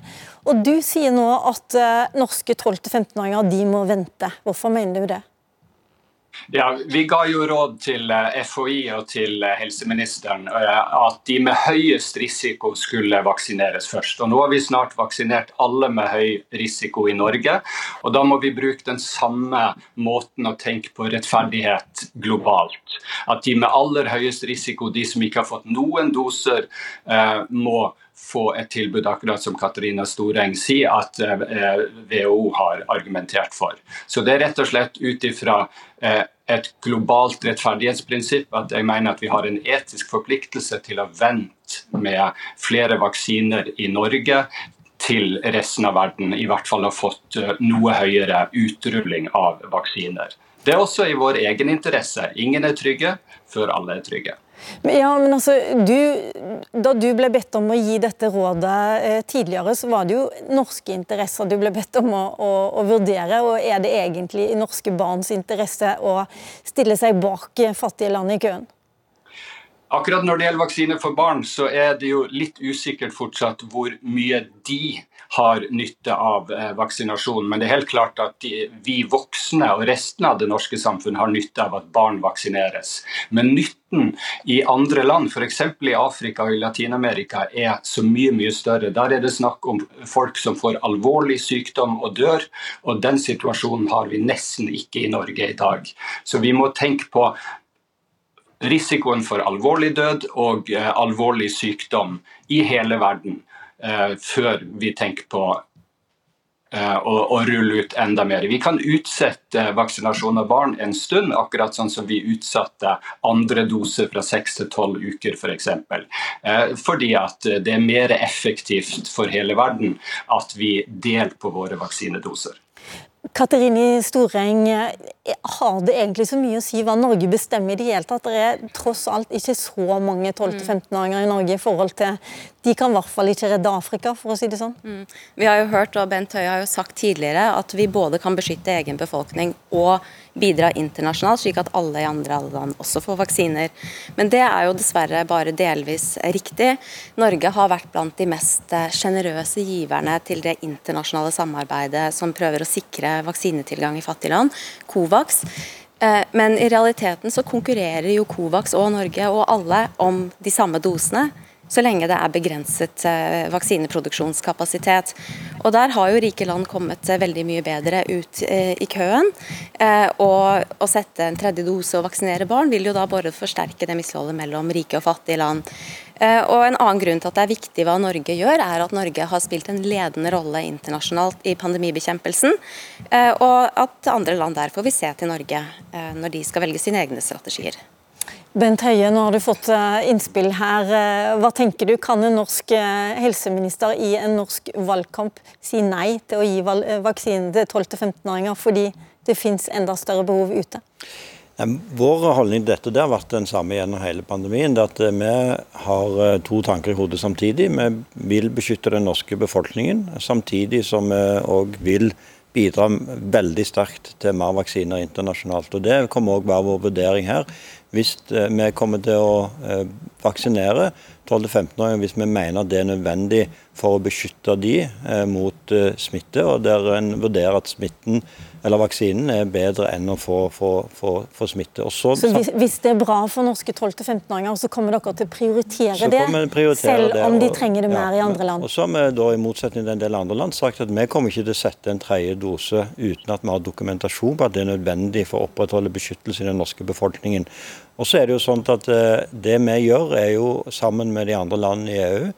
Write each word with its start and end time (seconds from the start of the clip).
Og 0.48 0.64
Du 0.64 0.78
sier 0.88 1.12
nå 1.12 1.28
at 1.52 1.76
norske 2.16 2.56
12-15-åringer 2.56 3.68
må 3.68 3.84
vente. 3.92 4.32
Hvorfor 4.48 4.72
mener 4.72 5.04
du 5.04 5.12
det? 5.18 5.20
Ja, 6.48 6.78
Vi 6.86 7.04
ga 7.04 7.22
jo 7.28 7.46
råd 7.48 7.78
til 7.84 8.12
eh, 8.12 8.42
FHI 8.48 8.80
og 8.96 9.06
til 9.12 9.44
eh, 9.44 9.56
helseministeren 9.60 10.48
eh, 10.52 10.80
at 10.98 11.20
de 11.28 11.38
med 11.44 11.58
høyest 11.66 12.18
risiko 12.20 12.74
skulle 12.80 13.22
vaksineres 13.26 13.90
først. 13.92 14.22
Og 14.24 14.32
Nå 14.32 14.42
har 14.42 14.52
vi 14.52 14.62
snart 14.64 14.96
vaksinert 15.00 15.54
alle 15.62 15.92
med 15.94 16.10
høy 16.12 16.60
risiko 16.62 17.08
i 17.12 17.16
Norge. 17.18 17.60
og 18.04 18.16
Da 18.16 18.24
må 18.28 18.40
vi 18.44 18.54
bruke 18.56 18.86
den 18.88 19.00
samme 19.00 19.72
måten 19.96 20.50
å 20.50 20.56
tenke 20.60 20.94
på 20.96 21.10
rettferdighet 21.12 22.08
globalt. 22.24 23.00
At 23.32 23.44
de 23.46 23.56
med 23.56 23.70
aller 23.70 24.10
høyest 24.12 24.46
risiko, 24.48 24.90
de 24.90 25.06
som 25.08 25.24
ikke 25.24 25.44
har 25.44 25.50
fått 25.50 25.68
noen 25.70 26.12
doser, 26.16 26.68
må 27.50 27.92
få 28.22 28.52
et 28.56 28.70
tilbud, 28.72 29.08
akkurat 29.10 29.42
som 29.42 29.58
Katarina 29.58 30.06
Storeng 30.06 30.54
sier 30.56 30.94
at 30.94 31.18
WHO 31.18 32.52
har 32.56 32.84
argumentert 32.94 33.56
for. 33.58 33.76
Så 34.08 34.22
det 34.24 34.36
er 34.36 34.44
rett 34.46 34.62
og 34.62 34.70
slett 34.70 35.02
ut 35.02 35.26
ifra 35.28 35.64
Eh, 36.02 36.24
et 36.52 36.68
globalt 36.84 37.46
rettferdighetsprinsipp 37.46 38.56
at 38.58 38.74
jeg 38.74 38.84
mener 38.84 39.14
at 39.14 39.22
vi 39.22 39.30
har 39.32 39.46
en 39.48 39.60
etisk 39.62 40.10
forpliktelse 40.12 40.82
til 40.84 41.00
å 41.00 41.06
vente 41.14 41.86
med 41.94 42.40
flere 42.60 42.98
vaksiner 43.00 43.70
i 43.78 43.88
Norge 43.94 44.42
til 45.02 45.38
resten 45.54 45.86
av 45.88 45.96
verden 45.96 46.34
i 46.34 46.48
hvert 46.50 46.68
fall 46.68 46.88
har 46.88 46.96
fått 46.96 47.38
eh, 47.38 47.54
noe 47.62 47.94
høyere 48.00 48.48
utrulling 48.58 49.30
av 49.38 49.62
vaksiner. 49.70 50.34
Det 50.66 50.76
er 50.76 50.82
også 50.82 51.08
i 51.10 51.18
vår 51.18 51.42
egen 51.42 51.70
interesse. 51.74 52.30
Ingen 52.40 52.66
er 52.68 52.78
trygge 52.78 53.16
før 53.50 53.74
alle 53.76 53.98
er 53.98 54.06
trygge. 54.06 54.38
Ja, 54.86 55.18
men 55.18 55.34
altså, 55.34 55.56
du, 55.86 55.98
Da 56.72 56.94
du 56.94 57.08
ble 57.18 57.32
bedt 57.34 57.56
om 57.58 57.72
å 57.74 57.78
gi 57.78 57.98
dette 58.02 58.30
rådet 58.30 58.82
eh, 59.02 59.22
tidligere, 59.26 59.74
så 59.76 59.90
var 59.90 60.06
det 60.06 60.20
jo 60.20 60.28
norske 60.54 60.94
interesser 60.94 61.50
du 61.50 61.58
ble 61.62 61.72
bedt 61.74 61.98
om 62.02 62.12
å, 62.14 62.24
å, 62.38 62.52
å, 62.78 62.84
vurdere. 62.86 63.42
og 63.42 63.58
Er 63.58 63.82
det 63.82 63.96
egentlig 64.04 64.52
i 64.52 64.60
norske 64.60 64.94
barns 64.94 65.34
interesse 65.34 65.96
å 65.98 66.22
stille 66.68 66.98
seg 67.00 67.18
bak 67.22 67.66
fattige 67.78 68.14
land 68.14 68.38
i 68.38 68.40
køen? 68.42 68.70
Akkurat 69.92 70.24
når 70.24 70.38
det 70.38 70.46
gjelder 70.46 70.64
vaksine 70.64 71.00
for 71.04 71.16
barn, 71.18 71.42
så 71.44 71.68
er 71.68 71.98
det 72.00 72.14
jo 72.14 72.26
litt 72.32 72.62
usikkert 72.64 73.12
fortsatt 73.16 73.66
hvor 73.72 73.92
mye 74.08 74.46
de 74.68 75.02
har 75.36 75.66
nytte 75.72 76.16
av 76.16 76.52
eh, 76.52 76.72
vaksinasjon. 76.76 77.50
Men 77.50 77.60
det 77.60 77.68
er 77.68 77.78
helt 77.78 77.90
klart 77.92 78.20
at 78.20 78.36
de, 78.44 78.66
vi 78.84 79.02
voksne 79.08 79.70
og 79.78 79.86
resten 79.88 80.28
av 80.28 80.42
det 80.42 80.50
norske 80.52 80.80
samfunnet 80.80 81.22
har 81.22 81.32
nytte 81.32 81.64
av 81.64 81.78
at 81.78 81.86
barn 81.96 82.20
vaksineres. 82.24 82.98
Men 83.32 83.54
nytten 83.56 84.12
i 84.52 84.62
andre 84.68 85.06
land, 85.08 85.32
f.eks. 85.32 85.62
i 85.88 85.96
Afrika 85.96 86.48
og 86.48 86.56
i 86.56 86.60
Latin-Amerika, 86.60 87.46
er 87.52 87.80
så 87.88 88.04
mye 88.04 88.34
mye 88.36 88.52
større. 88.56 88.92
Der 88.96 89.16
er 89.16 89.24
det 89.24 89.32
snakk 89.36 89.68
om 89.68 89.80
folk 90.08 90.40
som 90.40 90.60
får 90.60 90.82
alvorlig 90.88 91.40
sykdom 91.44 92.02
og 92.02 92.20
dør, 92.20 92.44
og 92.84 93.00
den 93.04 93.20
situasjonen 93.20 93.88
har 93.92 94.12
vi 94.12 94.20
nesten 94.24 94.68
ikke 94.68 95.06
i 95.06 95.12
Norge 95.16 95.48
i 95.48 95.56
dag. 95.56 95.88
Så 96.28 96.44
vi 96.44 96.52
må 96.56 96.74
tenke 96.76 97.08
på 97.12 97.30
risikoen 98.62 99.24
for 99.26 99.44
alvorlig 99.46 99.96
død 99.98 100.30
og 100.36 100.70
uh, 100.74 100.94
alvorlig 101.00 101.52
sykdom 101.54 102.20
i 102.52 102.62
hele 102.68 103.00
verden 103.02 103.42
uh, 103.84 104.14
før 104.22 104.64
vi 104.82 104.94
tenker 104.98 105.28
på 105.32 105.44
uh, 105.56 106.98
å, 107.02 107.42
rulle 107.48 107.84
ut 107.84 107.96
enda 108.00 108.26
mer. 108.28 108.46
Vi 108.52 108.60
kan 108.62 108.80
utsette 108.80 109.68
vaksinasjon 109.78 110.42
av 110.44 110.50
barn 110.52 110.78
en 110.84 110.94
stund, 110.98 111.34
akkurat 111.38 111.76
sånn 111.76 111.92
som 111.94 112.08
vi 112.10 112.22
utsatte 112.34 112.98
andre 113.28 113.66
dose 113.70 114.08
fra 114.12 114.24
6 114.26 114.60
til 114.62 114.70
12 114.70 115.08
uker 115.16 115.38
f.eks. 115.38 115.42
For 115.42 115.56
eksempel. 115.56 116.06
fordi 116.80 117.14
at 117.18 117.46
det 117.66 117.74
er 117.74 117.84
mer 117.84 118.14
effektivt 118.16 119.10
for 119.10 119.32
hele 119.32 119.58
verden 119.58 119.98
at 120.32 120.54
vi 120.58 120.82
deler 120.88 121.34
på 121.40 121.52
våre 121.54 121.80
vaksinedoser. 121.82 122.60
Katerini 123.34 124.02
Storeng, 124.04 124.66
har 125.22 125.82
det 125.86 125.94
egentlig 125.94 126.26
så 126.32 126.38
mye 126.42 126.58
å 126.58 126.64
si 126.66 126.80
hva 126.82 126.96
Norge 126.98 127.28
bestemmer 127.30 127.76
i 127.76 127.78
det 127.78 127.92
hele 127.92 128.08
tatt? 128.10 128.26
Det 128.26 128.40
er 128.42 128.64
tross 128.74 129.04
alt 129.06 129.30
ikke 129.30 129.54
så 129.54 130.00
mange 130.02 130.32
12-15-åringer 130.32 131.28
i 131.28 131.30
Norge 131.30 131.58
i 131.58 131.62
forhold 131.62 131.94
til 132.00 132.18
De 132.66 132.74
kan 132.78 132.94
i 132.94 132.98
hvert 132.98 133.10
fall 133.10 133.30
ikke 133.30 133.50
redde 133.50 133.70
Afrika, 133.74 134.12
for 134.18 134.34
å 134.34 134.38
si 134.38 134.50
det 134.50 134.60
sånn. 134.60 134.74
Mm. 134.86 135.06
Vi 135.42 135.48
har 135.50 135.64
jo 135.64 135.70
hørt, 135.72 135.96
og 135.98 136.10
Bent 136.12 136.34
Høie 136.38 136.46
har 136.46 136.60
jo 136.62 136.68
sagt 136.70 136.94
tidligere, 137.02 137.48
at 137.58 137.74
vi 137.74 137.88
både 137.90 138.20
kan 138.22 138.38
beskytte 138.38 138.76
egen 138.76 139.00
befolkning 139.02 139.56
og 139.74 140.06
bidra 140.38 140.70
internasjonalt, 140.78 141.42
slik 141.42 141.58
at 141.60 141.72
alle 141.76 142.04
i 142.04 142.08
andre 142.08 142.38
land 142.52 142.78
også 142.80 143.02
får 143.04 143.18
vaksiner. 143.24 143.72
Men 144.16 144.30
det 144.32 144.44
er 144.46 144.68
jo 144.68 144.76
dessverre 144.78 145.24
bare 145.28 145.56
delvis 145.58 146.14
riktig. 146.36 146.76
Norge 147.20 147.52
har 147.58 147.72
vært 147.72 147.90
blant 147.92 148.16
de 148.22 148.30
mest 148.32 148.76
sjenerøse 148.96 149.66
giverne 149.66 150.20
til 150.26 150.44
det 150.46 150.60
internasjonale 150.62 151.34
samarbeidet 151.36 152.08
som 152.16 152.36
prøver 152.38 152.64
å 152.64 152.70
sikre 152.70 153.18
vaksinetilgang 153.28 153.98
i 153.98 154.06
fattige 154.06 154.36
land, 154.36 154.54
Covax. 155.12 155.44
Eh, 156.00 156.24
men 156.32 156.58
i 156.58 156.70
realiteten 156.70 157.32
så 157.32 157.44
konkurrerer 157.44 158.10
jo 158.14 158.26
Covax 158.26 158.74
og 158.74 158.92
Norge 158.96 159.28
og 159.30 159.44
alle 159.52 159.88
om 160.00 160.30
de 160.40 160.52
samme 160.52 160.80
dosene 160.80 161.30
så 161.72 161.84
lenge 161.84 162.10
det 162.12 162.18
er 162.18 162.34
begrenset 162.34 163.06
eh, 163.08 163.48
vaksineproduksjonskapasitet. 163.54 165.16
Og 165.64 165.72
Der 165.72 165.96
har 165.96 166.12
jo 166.12 166.22
rike 166.26 166.48
land 166.50 166.68
kommet 166.72 167.10
eh, 167.10 167.22
veldig 167.22 167.48
mye 167.48 167.66
bedre 167.66 168.04
ut 168.12 168.44
i 168.44 168.88
køen. 168.90 169.30
Og 170.22 170.82
å 170.82 170.88
sette 170.90 171.26
en 171.26 171.38
tredje 171.40 171.64
dose 171.66 171.98
og 171.98 172.06
vaksinere 172.06 172.48
barn 172.50 172.72
vil 172.74 172.90
jo 172.90 172.96
da 172.96 173.06
bare 173.10 173.34
forsterke 173.34 173.88
det 173.88 173.98
misholdet 173.98 174.36
mellom 174.38 174.72
rike 174.74 175.00
og 175.00 175.06
fattige 175.06 175.40
land. 175.42 175.68
Eh, 176.22 176.42
og 176.46 176.66
En 176.68 176.78
annen 176.78 177.02
grunn 177.02 177.22
til 177.22 177.32
at 177.32 177.38
det 177.40 177.44
er 177.44 177.54
viktig 177.56 177.86
hva 177.88 177.96
Norge 178.02 178.36
gjør, 178.38 178.62
er 178.62 178.84
at 178.84 178.94
Norge 178.94 179.26
har 179.32 179.42
spilt 179.42 179.72
en 179.72 179.82
ledende 179.82 180.34
rolle 180.34 180.62
internasjonalt 180.68 181.48
i 181.50 181.56
pandemibekjempelsen. 181.58 182.54
Eh, 183.10 183.32
og 183.42 183.72
at 183.82 184.12
andre 184.12 184.38
land 184.38 184.60
derfor 184.60 184.86
vil 184.86 184.96
se 184.96 185.10
til 185.18 185.32
Norge 185.34 185.64
eh, 185.66 186.14
når 186.18 186.38
de 186.38 186.44
skal 186.46 186.68
velge 186.68 186.84
sine 186.84 187.02
egne 187.02 187.24
strategier. 187.26 187.80
Bent 188.52 188.84
Høie, 188.84 189.08
nå 189.16 189.22
har 189.24 189.32
du 189.32 189.40
fått 189.40 189.70
innspill 190.12 190.50
her. 190.58 190.90
Hva 191.40 191.52
tenker 191.56 191.88
du, 191.88 191.94
Kan 192.02 192.24
en 192.28 192.36
norsk 192.36 192.74
helseminister 192.76 193.96
i 193.96 194.16
en 194.20 194.36
norsk 194.42 194.74
valgkamp 194.76 195.40
si 195.64 195.80
nei 195.86 196.18
til 196.28 196.42
å 196.42 196.48
gi 196.48 197.00
vaksine 197.06 197.54
til 197.56 197.70
12-15-åringer 197.70 198.58
fordi 198.60 198.90
det 199.28 199.38
finnes 199.40 199.70
enda 199.72 199.96
større 199.96 200.28
behov 200.28 200.52
ute? 200.52 200.82
Vår 201.62 202.24
holdning 202.34 202.64
til 202.64 202.72
dette 202.72 202.94
det 202.94 203.02
har 203.04 203.12
vært 203.12 203.34
den 203.34 203.46
samme 203.50 203.76
gjennom 203.76 204.02
hele 204.02 204.24
pandemien. 204.26 204.74
det 204.74 204.84
at 204.84 205.00
eh, 205.00 205.12
Vi 205.12 205.32
har 205.86 206.20
eh, 206.26 206.40
to 206.42 206.62
tanker 206.62 206.92
i 206.92 206.98
hodet 206.98 207.20
samtidig. 207.20 207.70
Vi 207.70 207.90
vil 208.14 208.50
beskytte 208.50 208.90
den 208.90 209.06
norske 209.06 209.38
befolkningen, 209.38 210.08
samtidig 210.20 210.86
som 210.86 211.10
vi 211.10 211.22
òg 211.46 211.78
vil 211.82 212.12
bidra 212.54 212.90
veldig 213.32 213.64
sterkt 213.66 214.16
til 214.20 214.36
mer 214.36 214.56
vaksiner 214.58 215.04
internasjonalt. 215.06 215.76
Og 215.76 215.84
Det 215.84 216.10
kommer 216.10 216.40
òg 216.40 216.50
være 216.50 216.68
vår 216.68 216.82
vurdering 216.90 217.30
her. 217.30 217.46
Hvis 217.92 218.16
eh, 218.32 218.48
vi 218.48 218.70
kommer 218.76 219.02
til 219.04 219.20
å 219.20 219.88
vaksinere 220.24 220.92
12-15-åringer 221.30 222.02
hvis 222.04 222.18
vi 222.18 222.28
mener 222.30 222.68
det 222.68 222.82
er 222.82 222.90
nødvendig 222.92 223.42
for 223.78 223.98
å 223.98 224.04
beskytte 224.04 224.58
de 224.60 224.76
mot 225.32 225.74
smitte, 225.98 226.44
og 226.44 226.66
der 226.66 226.86
en 226.98 227.16
vurderer 227.24 227.58
at 227.58 227.72
smitten 227.72 228.20
eller 228.64 228.78
vaksinen 228.78 229.30
er 229.34 229.48
bedre 229.50 229.88
enn 229.90 230.10
å 230.12 230.16
få, 230.20 230.44
få, 230.54 230.70
få, 230.94 231.14
få 231.34 231.48
smitte. 231.50 231.86
Så, 231.90 232.14
så 232.20 232.30
hvis, 232.36 232.52
hvis, 232.54 232.78
det 232.84 232.92
er 232.94 233.00
bra 233.00 233.24
for 233.32 233.46
norske 233.48 233.74
12-15-åringer, 233.74 234.60
så 234.62 234.70
kommer 234.72 234.94
dere 234.94 235.14
til 235.18 235.28
å 235.28 235.32
prioritere 235.34 236.10
det? 236.12 236.22
Prioritere 236.54 236.76
selv 236.78 237.18
om 237.26 237.40
de 237.42 237.50
trenger 237.54 237.88
det 237.88 237.92
mer 237.92 238.14
ja, 238.14 238.22
i 238.22 238.24
andre 238.28 238.48
land? 238.52 238.68
Og 238.68 238.74
så 238.74 238.86
har 238.86 238.92
vi 238.94 239.06
da, 239.18 239.30
i 239.34 239.42
motsetning 239.42 239.88
til 239.88 239.94
en 239.96 240.04
del 240.04 240.20
andre 240.20 240.38
land, 240.44 240.58
sagt 240.58 240.84
at 240.86 240.94
vi 240.94 241.08
kommer 241.10 241.34
ikke 241.34 241.48
til 241.48 241.56
å 241.56 241.62
sette 241.64 241.94
en 241.94 242.02
tredje 242.02 242.38
dose 242.42 242.86
uten 243.00 243.34
at 243.34 243.46
vi 243.46 243.54
har 243.54 243.66
dokumentasjon 243.66 244.38
på 244.38 244.48
at 244.48 244.56
det 244.56 244.64
er 244.66 244.72
nødvendig 244.76 245.26
for 245.32 245.42
å 245.42 245.50
opprettholde 245.50 245.94
beskyttelse 245.94 246.46
i 246.46 246.52
den 246.52 246.62
norske 246.62 246.86
befolkningen. 246.86 247.50
Og 247.98 248.08
så 248.08 248.22
er 248.22 248.30
Det 248.30 248.38
jo 248.38 248.46
sånn 248.46 248.64
at 248.70 248.88
eh, 248.90 249.26
det 249.34 249.58
vi 249.62 249.78
gjør, 249.88 250.16
er 250.18 250.32
jo 250.36 250.48
sammen 250.70 251.12
med 251.14 251.28
de 251.28 251.38
andre 251.38 251.58
landene 251.60 251.92
i 251.92 252.02
EU, 252.06 252.32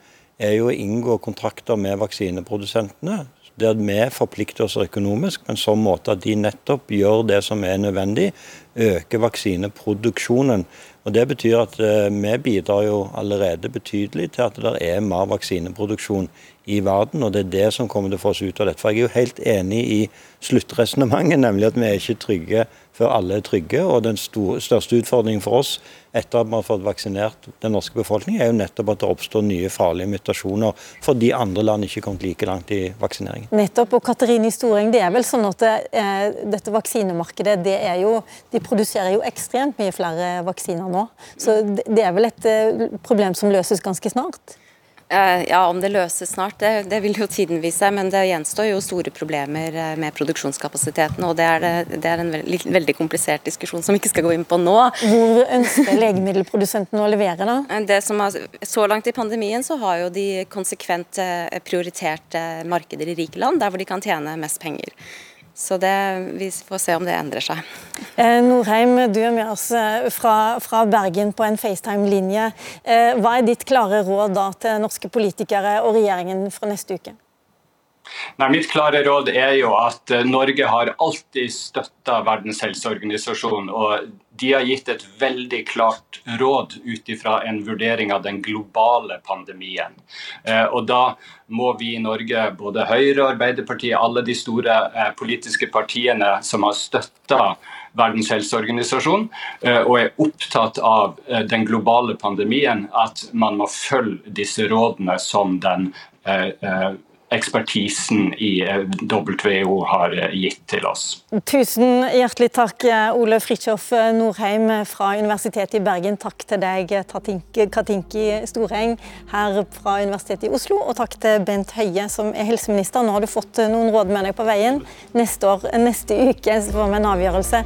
er 0.43 0.55
jo 0.57 0.71
å 0.71 0.73
inngå 0.73 1.19
kontrakter 1.23 1.77
med 1.79 1.99
vaksineprodusentene 2.01 3.21
der 3.59 3.77
vi 3.77 3.99
forplikter 4.09 4.65
oss 4.65 4.77
økonomisk 4.81 5.45
på 5.45 5.53
en 5.53 5.59
sånn 5.59 5.81
måte 5.83 6.15
at 6.15 6.23
de 6.23 6.35
nettopp 6.39 6.89
gjør 6.91 7.25
det 7.29 7.43
som 7.45 7.63
er 7.63 7.77
nødvendig, 7.77 8.31
øker 8.73 9.21
vaksineproduksjonen. 9.27 10.65
Og 11.03 11.13
Det 11.13 11.27
betyr 11.27 11.57
at 11.59 11.79
eh, 11.79 12.09
vi 12.09 12.37
bidrar 12.37 12.83
jo 12.87 13.09
allerede 13.13 13.69
betydelig 13.69 14.31
til 14.31 14.47
at 14.47 14.55
det 14.55 14.77
er 14.81 15.03
mer 15.03 15.27
vaksineproduksjon 15.29 16.29
i 16.65 16.79
verden, 16.79 17.23
og 17.23 17.33
det 17.33 17.43
er 17.43 17.51
det 17.51 17.73
som 17.75 17.89
kommer 17.91 18.09
til 18.09 18.21
å 18.21 18.23
få 18.23 18.31
oss 18.31 18.41
ut 18.41 18.61
av 18.61 18.69
dette. 18.71 18.79
For 18.79 18.89
Jeg 18.89 19.03
er 19.03 19.07
jo 19.07 19.17
helt 19.17 19.39
enig 19.39 19.81
i 19.83 20.01
sluttresonnementet, 20.41 21.39
nemlig 21.43 21.67
at 21.67 21.77
vi 21.77 21.89
er 21.89 21.99
ikke 21.99 22.21
trygge 22.23 22.65
før 22.93 23.11
alle 23.17 23.39
er 23.39 23.45
trygge. 23.45 23.81
Og 23.83 24.03
den 24.05 24.19
store, 24.19 24.61
største 24.63 24.99
utfordringen 25.01 25.43
for 25.43 25.61
oss 25.63 25.77
etter 26.13 26.43
at 26.43 26.49
vi 26.49 26.53
har 26.53 26.65
fått 26.65 26.83
vaksinert 26.85 27.47
den 27.63 27.73
norske 27.73 27.97
befolkningen, 27.97 28.41
er 28.41 28.51
jo 28.51 28.57
nettopp 28.59 28.91
at 28.93 29.01
det 29.01 29.09
oppstår 29.09 29.45
nye 29.47 29.69
farlige 29.73 30.11
mutasjoner 30.11 30.83
fordi 31.01 31.31
andre 31.33 31.65
land 31.65 31.87
ikke 31.87 32.03
kommet 32.05 32.25
like 32.27 32.45
langt 32.45 32.73
i 32.75 32.81
vaksineringen. 33.01 33.49
Nettopp. 33.55 33.97
Og 33.97 34.05
Katerini 34.05 34.51
Storeng, 34.53 34.93
det 34.93 35.01
er 35.01 35.13
vel 35.13 35.25
sånn 35.25 35.45
at 35.49 35.63
det, 35.63 35.73
eh, 35.91 36.27
dette 36.53 36.73
vaksinemarkedet 36.73 37.57
det 37.65 37.77
er 37.81 37.97
jo, 38.03 38.19
de 38.53 38.61
produserer 38.61 39.15
jo 39.15 39.23
ekstremt 39.25 39.81
mye 39.81 39.93
flere 39.95 40.33
vaksiner 40.45 40.89
nå. 40.93 41.07
Så 41.37 41.61
det 41.65 42.05
er 42.05 42.13
vel 42.13 42.29
et 42.29 42.49
eh, 42.49 42.85
problem 43.01 43.33
som 43.37 43.53
løses 43.53 43.81
ganske 43.81 44.13
snart? 44.13 44.59
Eh, 45.13 45.49
ja, 45.49 45.67
Om 45.67 45.81
det 45.81 45.89
løses 45.89 46.29
snart, 46.29 46.59
det, 46.59 46.83
det, 46.89 46.99
vil 46.99 47.17
jo 47.17 47.27
tiden 47.27 47.61
vise. 47.61 47.89
Men 47.93 48.09
det 48.13 48.25
gjenstår 48.27 48.69
jo 48.71 48.81
store 48.81 49.13
problemer 49.13 49.75
eh, 49.75 49.95
med 49.99 50.15
produksjonskapasiteten. 50.17 51.23
Og 51.27 51.35
det 51.37 51.45
er, 51.45 51.63
det, 51.63 51.99
det 52.01 52.09
er 52.09 52.23
en 52.23 52.31
veldig, 52.33 52.61
veldig, 52.73 52.95
komplisert 52.97 53.45
diskusjon 53.45 53.85
som 53.85 53.93
vi 53.93 54.01
ikke 54.01 54.13
skal 54.15 54.27
gå 54.27 54.33
inn 54.37 54.47
på 54.47 54.57
nå. 54.61 54.77
Hvor 55.03 55.43
ønsker 55.59 55.99
legemiddelprodusenten 56.01 57.01
å 57.01 57.09
levere, 57.11 57.45
da? 57.45 57.59
Eh, 57.69 57.85
det 57.89 58.01
som 58.05 58.21
er, 58.25 58.39
så 58.65 58.87
langt 58.89 59.09
i 59.09 59.15
pandemien 59.15 59.65
så 59.65 59.77
har 59.83 60.05
jo 60.05 60.09
de 60.13 60.27
konsekvent 60.51 61.21
prioritert 61.67 62.35
markeder 62.69 63.11
i 63.11 63.15
rike 63.17 63.39
land, 63.39 63.61
der 63.61 63.71
hvor 63.71 63.81
de 63.81 63.87
kan 63.87 64.01
tjene 64.01 64.33
mest 64.41 64.61
penger. 64.63 64.93
Så 65.55 65.77
det, 65.77 66.33
vi 66.33 66.49
får 66.51 66.77
se 66.81 66.95
om 66.97 67.03
det 67.05 67.13
endrer 67.13 67.43
seg. 67.45 67.59
Eh, 68.17 68.39
Norheim, 68.41 68.95
du 69.13 69.19
er 69.21 69.33
med 69.35 69.51
oss 69.51 69.67
eh, 69.77 70.07
fra, 70.13 70.57
fra 70.63 70.81
Bergen 70.89 71.33
på 71.37 71.45
en 71.45 71.59
FaceTime-linje. 71.61 72.47
Eh, 72.81 73.11
hva 73.21 73.37
er 73.37 73.45
ditt 73.45 73.65
klare 73.69 74.01
råd 74.07 74.33
da 74.33 74.47
til 74.57 74.81
norske 74.81 75.11
politikere 75.13 75.79
og 75.85 75.93
regjeringen 75.99 76.47
fra 76.53 76.71
neste 76.71 76.97
uke? 76.97 77.13
Nei, 78.41 78.49
mitt 78.51 78.67
klare 78.71 79.03
råd 79.05 79.29
er 79.31 79.53
jo 79.59 79.75
at 79.77 80.11
eh, 80.11 80.25
Norge 80.27 80.67
har 80.67 80.95
alltid 80.97 81.53
støtta 81.53 82.19
Verdens 82.25 82.63
helseorganisasjon. 82.65 83.69
og 83.69 84.09
De 84.39 84.53
har 84.53 84.65
gitt 84.65 84.89
et 84.89 85.03
veldig 85.19 85.59
klart 85.69 86.21
råd 86.39 86.77
ut 86.83 87.09
ifra 87.09 87.41
en 87.47 87.61
vurdering 87.65 88.13
av 88.13 88.23
den 88.23 88.41
globale 88.41 89.19
pandemien. 89.27 89.93
Eh, 90.43 90.65
og 90.65 90.87
Da 90.87 91.15
må 91.47 91.73
vi 91.77 91.93
i 91.95 92.01
Norge, 92.01 92.47
både 92.57 92.87
Høyre 92.89 93.29
Arbeiderpartiet, 93.33 93.97
alle 93.99 94.23
de 94.25 94.35
store 94.35 94.79
eh, 94.95 95.13
politiske 95.19 95.69
partiene 95.71 96.39
som 96.41 96.65
har 96.67 96.73
støtta 96.77 97.55
Verdens 97.93 98.31
helseorganisasjon 98.33 99.27
og 99.69 99.91
er 99.99 100.07
opptatt 100.17 100.79
av 100.81 101.19
den 101.45 101.61
globale 101.69 102.15
pandemien, 102.17 102.87
at 102.89 103.21
man 103.37 103.59
må 103.59 103.67
følge 103.69 104.33
disse 104.33 104.65
rådene 104.65 105.19
som 105.21 105.59
den 105.61 105.91
ekspertisen 107.33 108.33
i 108.37 108.51
WHO 109.01 109.79
har 109.89 110.15
gitt 110.33 110.61
til 110.71 110.85
oss. 110.87 111.23
Tusen 111.49 112.05
hjertelig 112.13 112.51
takk, 112.55 112.85
Ole 113.17 113.39
Fridtjof 113.43 113.89
Norheim 114.15 114.69
fra 114.89 115.13
Universitetet 115.19 115.79
i 115.79 115.83
Bergen. 115.83 116.17
Takk 116.21 116.45
til 116.49 116.61
deg, 116.61 116.93
Katinki 117.73 118.27
Storeng 118.49 118.95
her 119.33 119.59
fra 119.75 119.97
Universitetet 120.03 120.49
i 120.49 120.53
Oslo. 120.53 120.79
Og 120.83 120.97
takk 120.99 121.17
til 121.23 121.43
Bent 121.47 121.73
Høie, 121.77 122.07
som 122.11 122.31
er 122.33 122.47
helseminister. 122.49 123.03
Nå 123.03 123.15
har 123.15 123.23
du 123.23 123.29
fått 123.31 123.61
noen 123.71 123.91
råd 123.93 124.13
med 124.13 124.29
deg 124.29 124.37
på 124.37 124.47
veien. 124.47 124.81
Neste, 125.17 125.49
år, 125.49 125.67
neste 125.81 126.17
uke 126.29 126.59
får 126.69 126.93
vi 126.93 126.99
en 126.99 127.11
avgjørelse 127.13 127.63